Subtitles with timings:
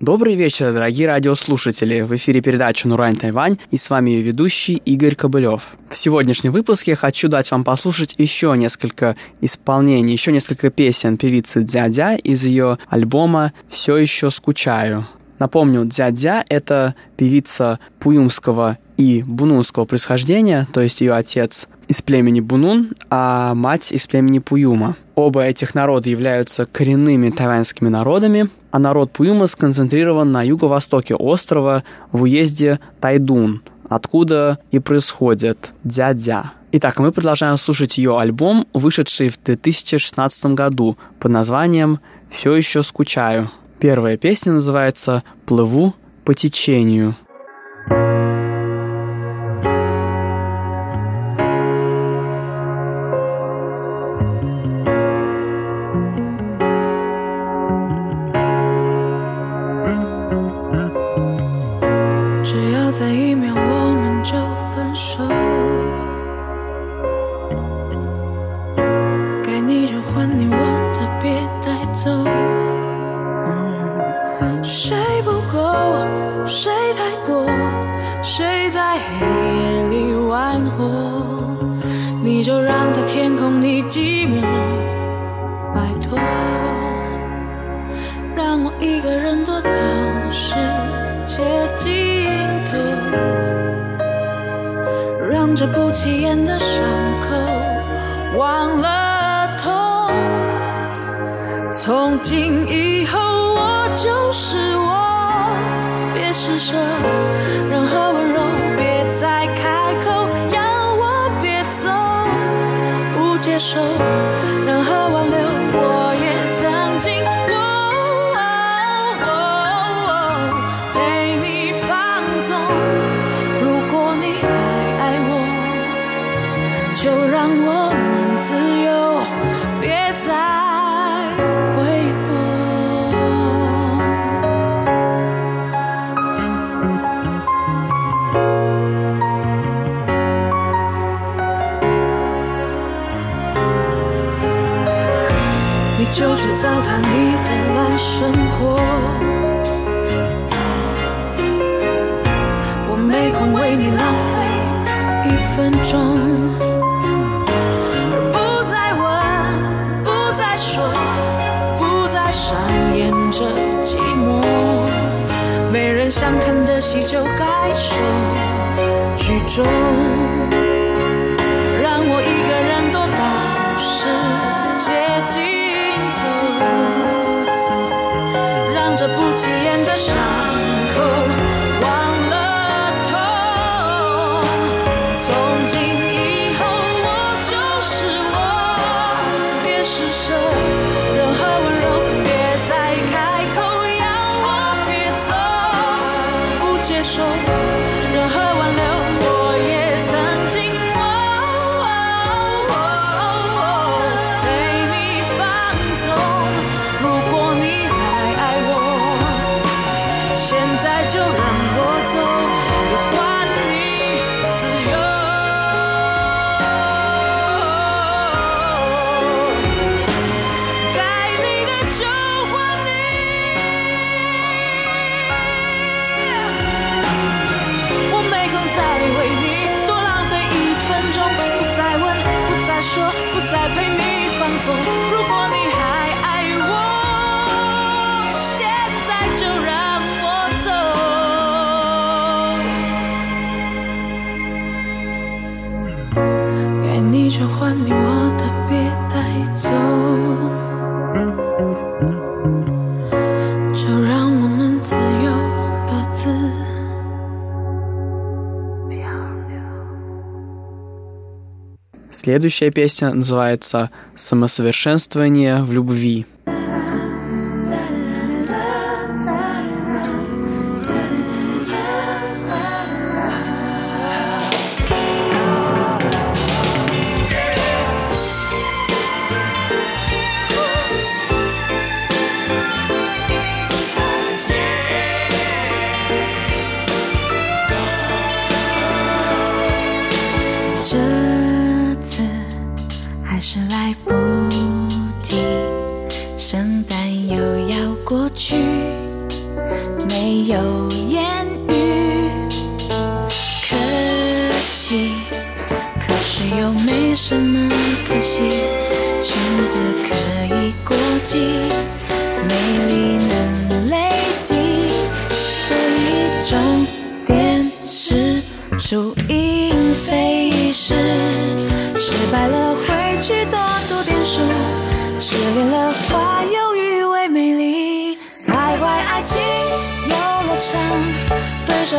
[0.00, 2.00] Добрый вечер, дорогие радиослушатели!
[2.00, 5.76] В эфире передача «Нурань Тайвань» и с вами ее ведущий Игорь Кобылев.
[5.90, 12.14] В сегодняшнем выпуске хочу дать вам послушать еще несколько исполнений, еще несколько песен певицы Дзядя
[12.14, 15.06] из ее альбома «Все еще скучаю».
[15.38, 22.92] Напомню, Дзядя— это певица пуюмского и бунунского происхождения, то есть ее отец из племени Бунун,
[23.10, 24.96] а мать из племени Пуюма.
[25.20, 32.22] Оба этих народа являются коренными тайваньскими народами, а народ Пуюма сконцентрирован на юго-востоке острова в
[32.22, 36.52] уезде Тайдун, откуда и происходит дядя.
[36.72, 43.50] Итак, мы продолжаем слушать ее альбом, вышедший в 2016 году под названием «Все еще скучаю».
[43.78, 45.94] Первая песня называется «Плыву
[46.24, 47.14] по течению».
[82.40, 84.40] 你就让它天空你寂寞，
[85.74, 86.18] 拜托，
[88.34, 89.70] 让我一个人躲到
[90.30, 90.54] 世
[91.26, 91.44] 界
[91.76, 92.30] 尽
[92.64, 92.78] 头，
[95.30, 96.82] 让这不起眼的伤
[97.20, 97.36] 口
[98.38, 100.10] 忘了痛。
[101.70, 105.52] 从今以后，我就是我，
[106.14, 106.74] 别施舍
[107.68, 108.19] 任何。
[113.60, 114.59] 手
[234.66, 235.69] 如果你
[262.22, 266.26] Следующая песня называется «Самосовершенствование в любви».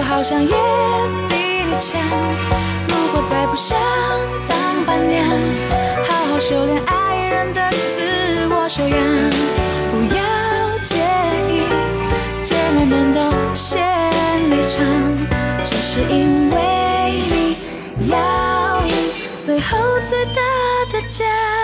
[0.03, 0.55] 好像也
[1.29, 2.01] 比你强。
[2.87, 3.77] 如果再不想
[4.47, 5.25] 当伴娘，
[6.07, 8.97] 好好修炼爱人的自我修养，
[9.91, 10.19] 不要
[10.83, 10.95] 介
[11.49, 11.51] 意
[12.43, 13.19] 姐妹们都
[13.55, 13.81] 先
[14.49, 14.85] 离场，
[15.65, 16.57] 只是因为
[17.29, 18.93] 你要赢
[19.41, 19.77] 最后
[20.07, 20.41] 最大
[20.91, 21.60] 的奖。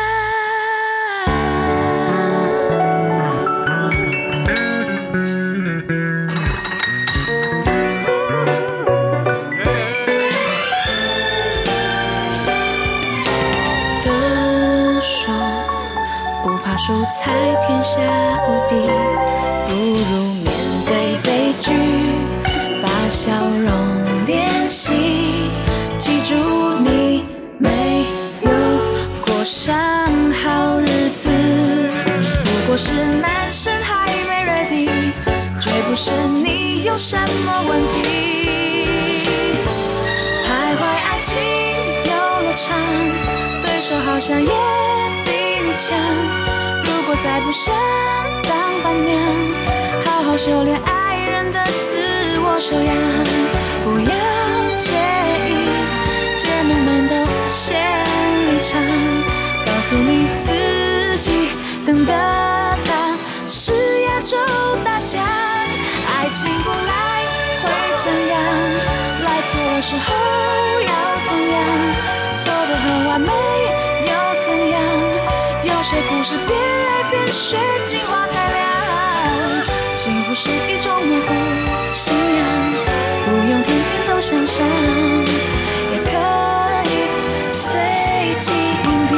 [23.28, 24.94] 笑容练习。
[26.00, 26.34] 记住
[26.80, 27.26] 你
[27.58, 27.70] 没
[28.44, 28.50] 有
[29.20, 29.76] 过上
[30.32, 31.28] 好日子，
[32.46, 34.88] 不过是男生还没 ready，
[35.60, 36.10] 绝不是
[36.42, 37.96] 你有什么问题。
[40.46, 41.36] 徘徊爱情
[42.06, 42.12] 游
[42.46, 42.66] 乐场，
[43.62, 44.54] 对手好像也
[45.26, 45.32] 比
[45.66, 46.00] 你强。
[46.86, 47.76] 如果再不想
[48.44, 48.52] 当
[48.82, 49.20] 伴娘，
[50.06, 51.07] 好好修炼爱
[52.58, 52.90] 自我修养，
[53.84, 54.10] 不要
[54.82, 54.90] 介
[55.46, 55.50] 意
[56.40, 57.14] 姐妹们都
[57.52, 57.78] 先
[58.48, 58.82] 离场，
[59.64, 60.48] 告诉你自
[61.20, 61.50] 己
[61.86, 62.12] 等的
[62.84, 63.14] 他
[63.48, 63.72] 是
[64.06, 64.36] 亚洲
[64.84, 66.92] 大奖，爱情不来
[67.62, 67.66] 会
[68.04, 68.36] 怎样？
[69.24, 70.08] 来错的时候
[70.82, 70.92] 要
[71.30, 71.56] 怎样？
[72.44, 73.32] 错的很完美
[74.02, 74.12] 又
[74.48, 74.76] 怎样？
[75.62, 77.56] 有些故事边来边学，
[77.88, 78.58] 进化改良。
[79.96, 81.34] 幸福是一种模糊，
[84.28, 86.12] 天都向上，也可
[86.84, 86.92] 以
[87.50, 87.80] 随
[88.42, 88.52] 机
[88.84, 89.16] 应变。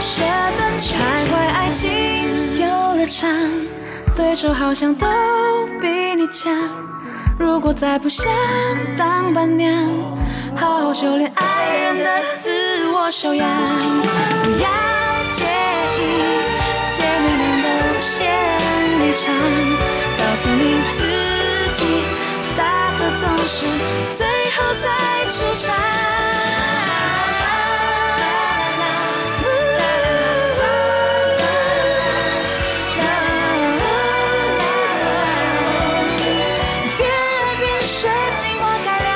[0.00, 0.24] 下
[0.56, 0.88] 段徘
[1.28, 1.86] 徊爱情
[2.56, 2.64] 游
[2.96, 3.28] 乐场，
[4.16, 5.06] 对手好像都
[5.78, 5.86] 比
[6.16, 6.50] 你强。
[7.38, 8.32] 如果再不想
[8.96, 9.74] 当伴娘，
[10.56, 12.04] 好好修炼爱人的
[12.38, 12.50] 自
[12.92, 13.46] 我修养，
[14.42, 14.68] 不要
[15.36, 15.44] 介
[15.98, 16.00] 意
[16.92, 17.68] 姐妹们都
[18.00, 18.26] 先
[19.00, 19.34] 离场，
[20.16, 21.09] 告诉你自，
[23.20, 23.66] 总是
[24.14, 24.84] 最后才
[25.30, 25.74] 出场。
[36.96, 37.12] 边爱
[37.58, 38.08] 边学，
[38.40, 39.08] 进化改良。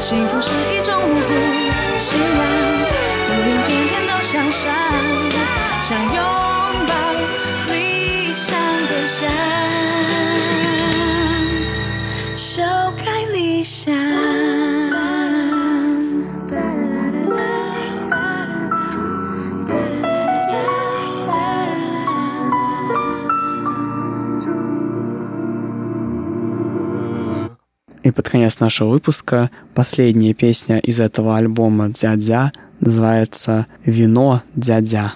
[0.00, 1.28] 幸福是一种模糊
[1.98, 2.38] 信仰，
[3.26, 4.72] 不用天天都向上，
[5.82, 6.14] 想拥
[6.86, 6.92] 抱
[7.74, 8.46] 理想
[8.86, 9.28] 对象，
[28.02, 35.14] И под конец нашего выпуска последняя песня из этого альбома «Дядя» называется «Вино дядя».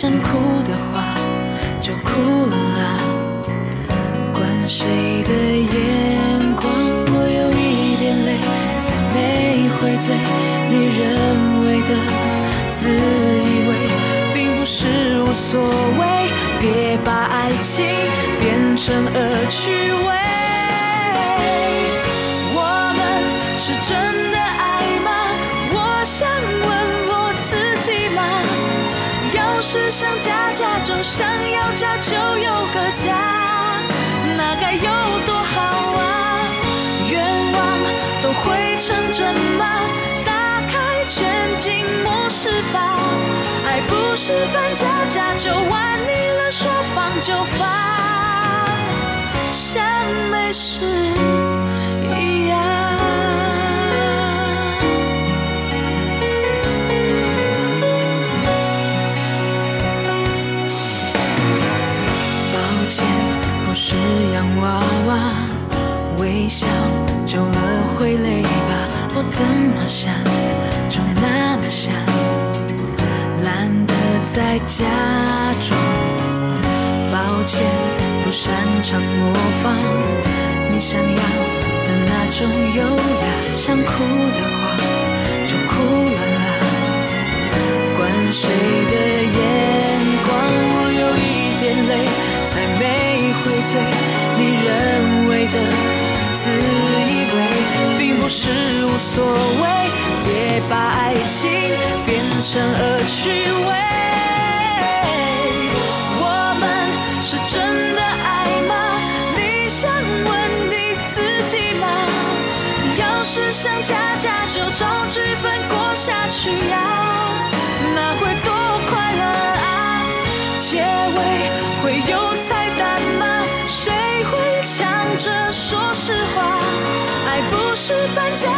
[0.00, 0.28] 想哭
[0.66, 1.04] 的话
[1.78, 2.08] 就哭
[2.46, 2.96] 了啊。
[4.32, 4.88] 管谁
[5.24, 5.76] 的眼
[6.56, 6.64] 光，
[7.12, 7.60] 我有一
[8.00, 8.28] 点累，
[8.80, 10.16] 才没回嘴。
[10.70, 10.98] 你认
[11.60, 11.90] 为的
[12.72, 13.70] 自以为，
[14.32, 14.88] 并不是
[15.20, 15.52] 无所
[15.98, 16.00] 谓。
[16.58, 17.84] 别把爱情
[18.40, 19.18] 变成恶
[19.50, 19.89] 趣味
[38.80, 39.66] 成真吗？
[40.24, 42.96] 打开全景模式吧，
[43.66, 47.68] 爱不是扮家家酒，玩腻了说放就放，
[49.52, 49.84] 像
[50.30, 50.80] 没事
[52.16, 52.58] 一样。
[62.54, 62.56] 抱
[62.88, 63.06] 歉，
[63.66, 63.94] 不是
[64.32, 65.10] 洋娃娃，
[66.30, 66.64] 微笑
[67.26, 68.48] 久了会累吧？
[69.16, 69.42] 我怎
[69.74, 70.14] 么想
[70.88, 71.92] 就那么想，
[73.42, 73.92] 懒得
[74.32, 74.86] 再假
[75.66, 75.68] 装。
[77.10, 77.66] 抱歉，
[78.22, 79.74] 不擅长模仿
[80.70, 81.22] 你想要
[81.84, 82.46] 的那种
[82.76, 83.90] 优雅，想哭
[84.38, 84.62] 的话
[85.48, 85.72] 就哭
[86.14, 86.48] 了啦。
[87.96, 87.98] 管
[88.32, 88.46] 谁
[88.86, 88.94] 的
[98.30, 98.48] 是
[98.86, 99.66] 无所谓。
[100.24, 101.50] 别把爱情
[102.06, 103.70] 变成恶趣味。
[106.22, 106.24] 我
[106.60, 106.62] 们
[107.24, 107.58] 是真
[107.96, 108.30] 的爱
[108.68, 108.72] 吗？
[109.34, 110.30] 你想问
[110.70, 110.72] 你
[111.12, 111.18] 自
[111.50, 111.84] 己吗？
[113.00, 116.78] 要是想家家就照剧本过下去呀，
[117.94, 118.48] 那会多
[118.88, 119.24] 快乐
[119.58, 120.06] 啊！
[120.60, 121.18] 结尾
[128.12, 128.49] 不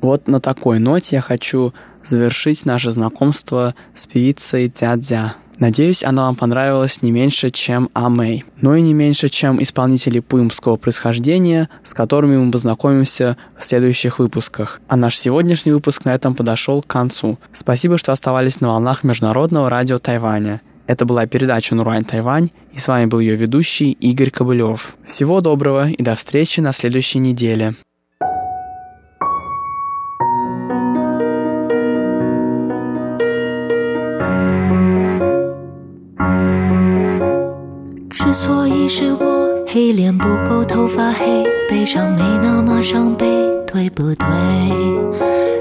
[0.00, 5.34] Вот на такой ноте я хочу завершить наше знакомство с певицей Дзя-Дзя.
[5.58, 10.76] Надеюсь, оно вам понравилось не меньше, чем Амэй, но и не меньше, чем исполнители пуимского
[10.76, 14.80] происхождения, с которыми мы познакомимся в следующих выпусках.
[14.86, 17.38] А наш сегодняшний выпуск на этом подошел к концу.
[17.52, 20.60] Спасибо, что оставались на волнах Международного радио Тайваня.
[20.86, 24.96] Это была передача Нурань Тайвань, и с вами был ее ведущий Игорь Кобылев.
[25.04, 27.74] Всего доброго и до встречи на следующей неделе.
[38.88, 43.26] 是我黑脸不够，头发黑，悲伤没那么伤悲，
[43.66, 44.26] 对不对？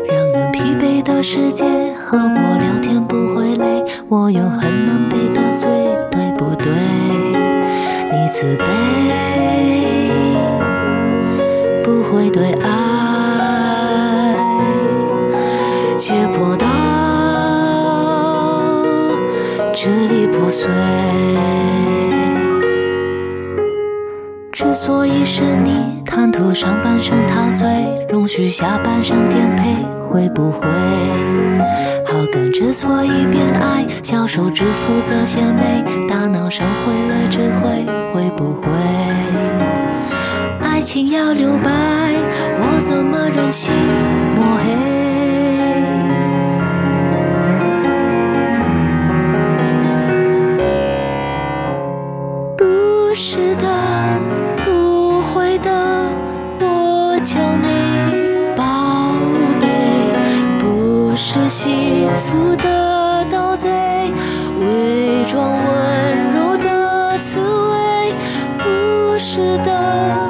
[0.08, 1.66] 让人疲惫的世界
[2.06, 5.68] 和我聊天不会累，我又很难被得罪，
[6.10, 6.72] 对不对？
[8.14, 8.66] 你慈悲，
[11.84, 14.34] 不会对爱
[15.98, 16.66] 解剖到
[19.74, 20.70] 支离破碎。
[24.58, 27.70] 之所以是你，贪图上半生陶醉，
[28.10, 29.76] 容许下半生颠沛，
[30.10, 30.68] 会不会？
[32.04, 38.68] 好感之所以变爱，小手指负责献媚，大脑上毁了智慧，会不会？
[40.64, 41.70] 爱情要留白，
[42.58, 43.72] 我怎么忍心
[44.36, 44.74] 抹黑？
[52.58, 53.68] 不是的，
[55.60, 55.72] 的
[56.60, 57.68] 我叫你
[58.56, 59.14] 宝
[59.60, 59.68] 贝
[60.60, 63.70] 不是幸福的盗贼
[64.60, 68.14] 伪装温柔的滋味
[68.58, 70.27] 不是的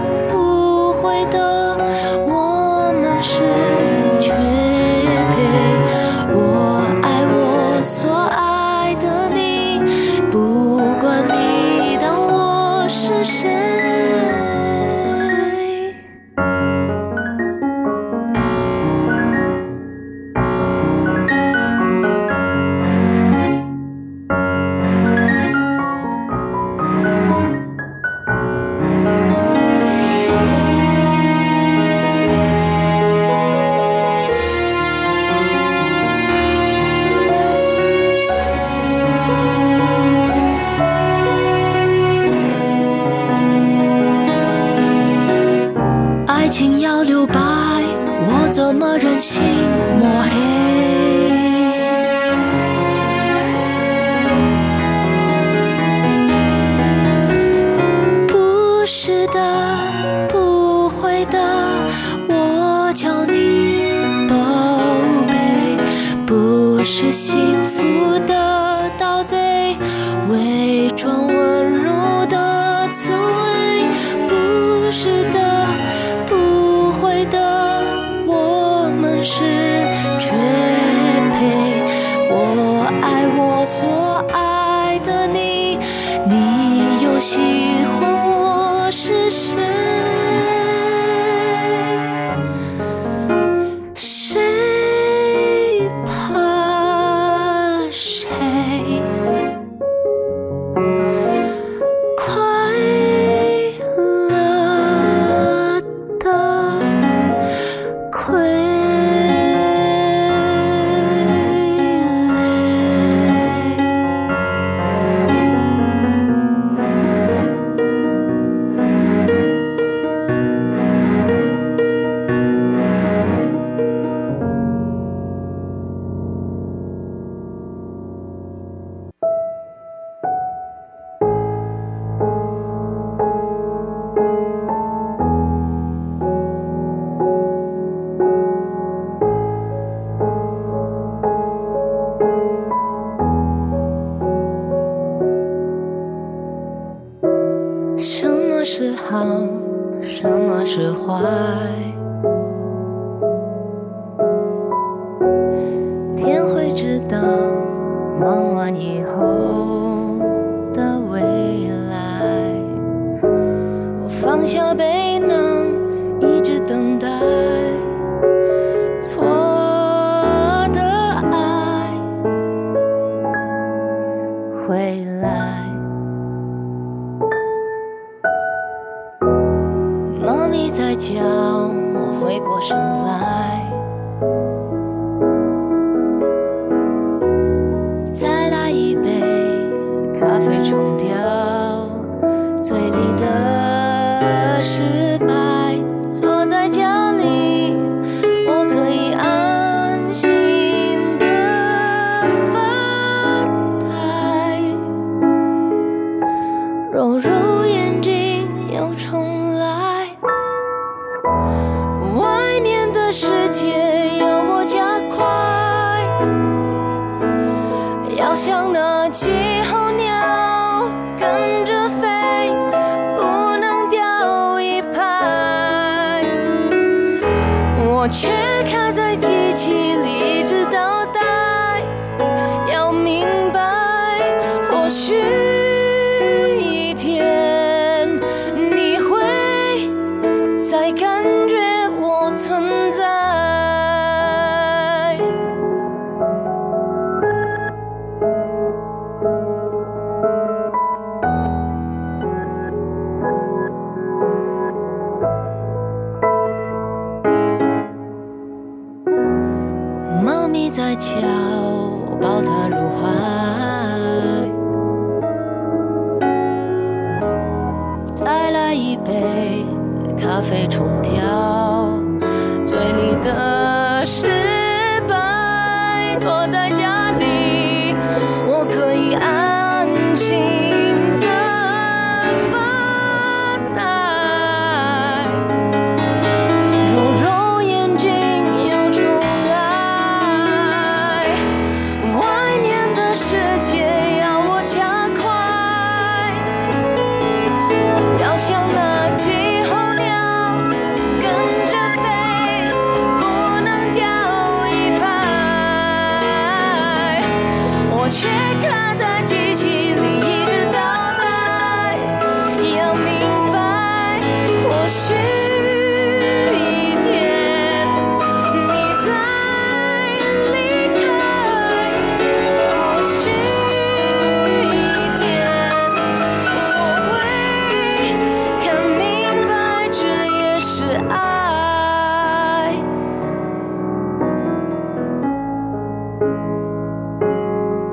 [87.36, 87.67] 你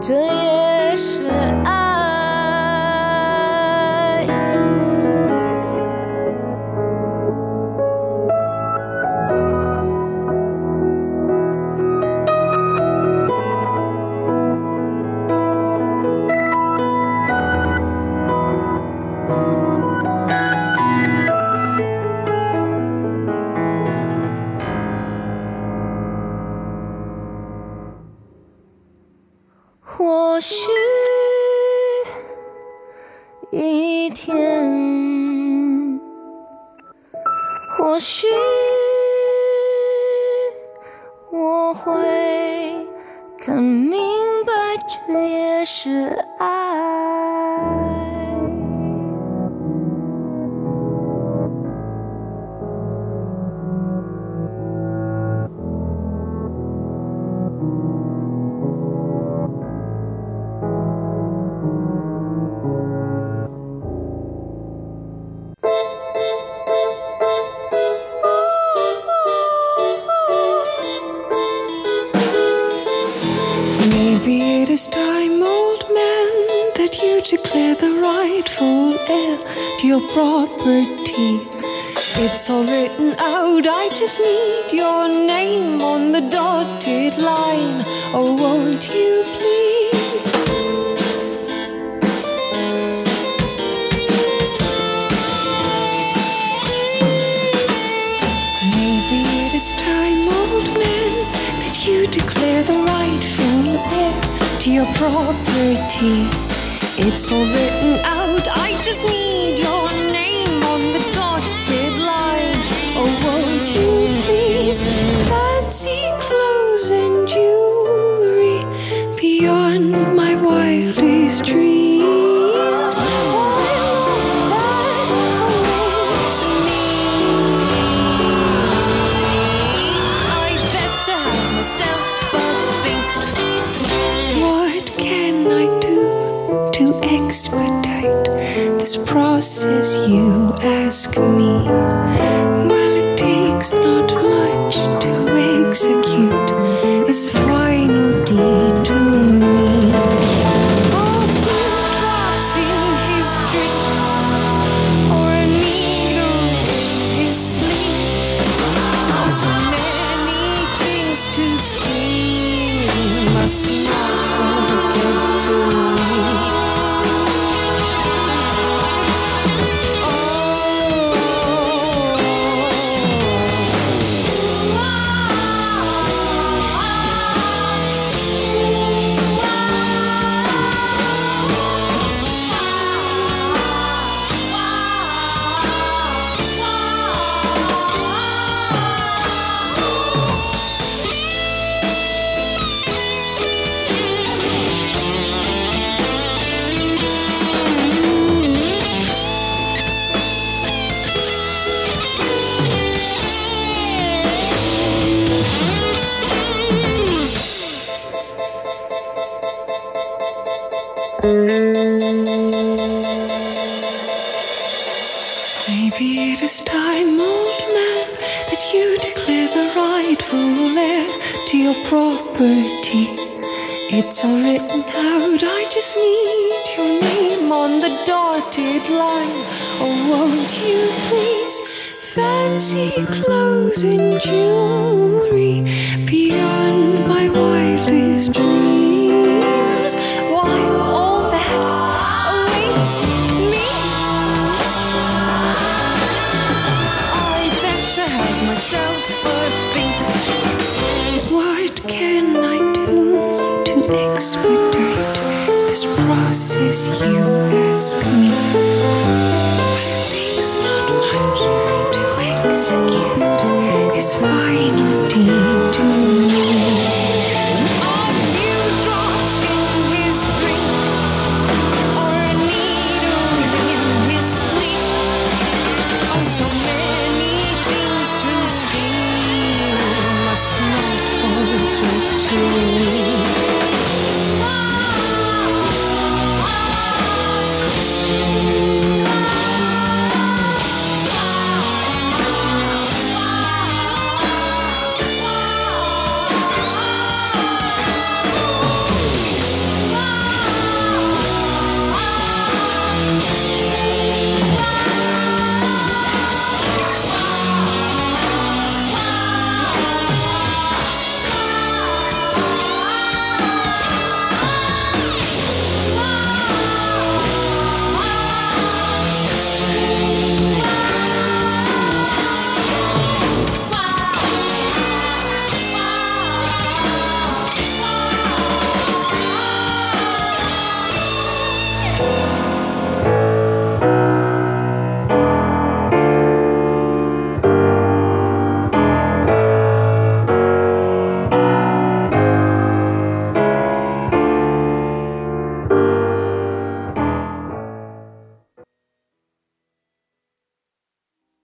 [0.06, 0.43] 这也
[84.06, 87.78] just need your name on the dotted line.
[88.12, 90.04] Oh, won't you please?
[98.76, 101.12] Maybe it is time, old man,
[101.62, 106.28] that you declare the rightful heir to your property.
[107.00, 109.83] It's all written out, I just need your
[114.82, 118.64] fancy clothes and jewelry
[119.16, 122.98] beyond my wildest dreams?
[134.40, 138.24] What can I do to expedite
[138.80, 140.08] this process?
[140.08, 141.54] You ask me.
[142.68, 144.23] Well, it takes not
[255.98, 257.18] process you
[257.72, 258.30] ask me.
[259.74, 261.40] Well, takes not much
[261.96, 265.53] to execute is final deed.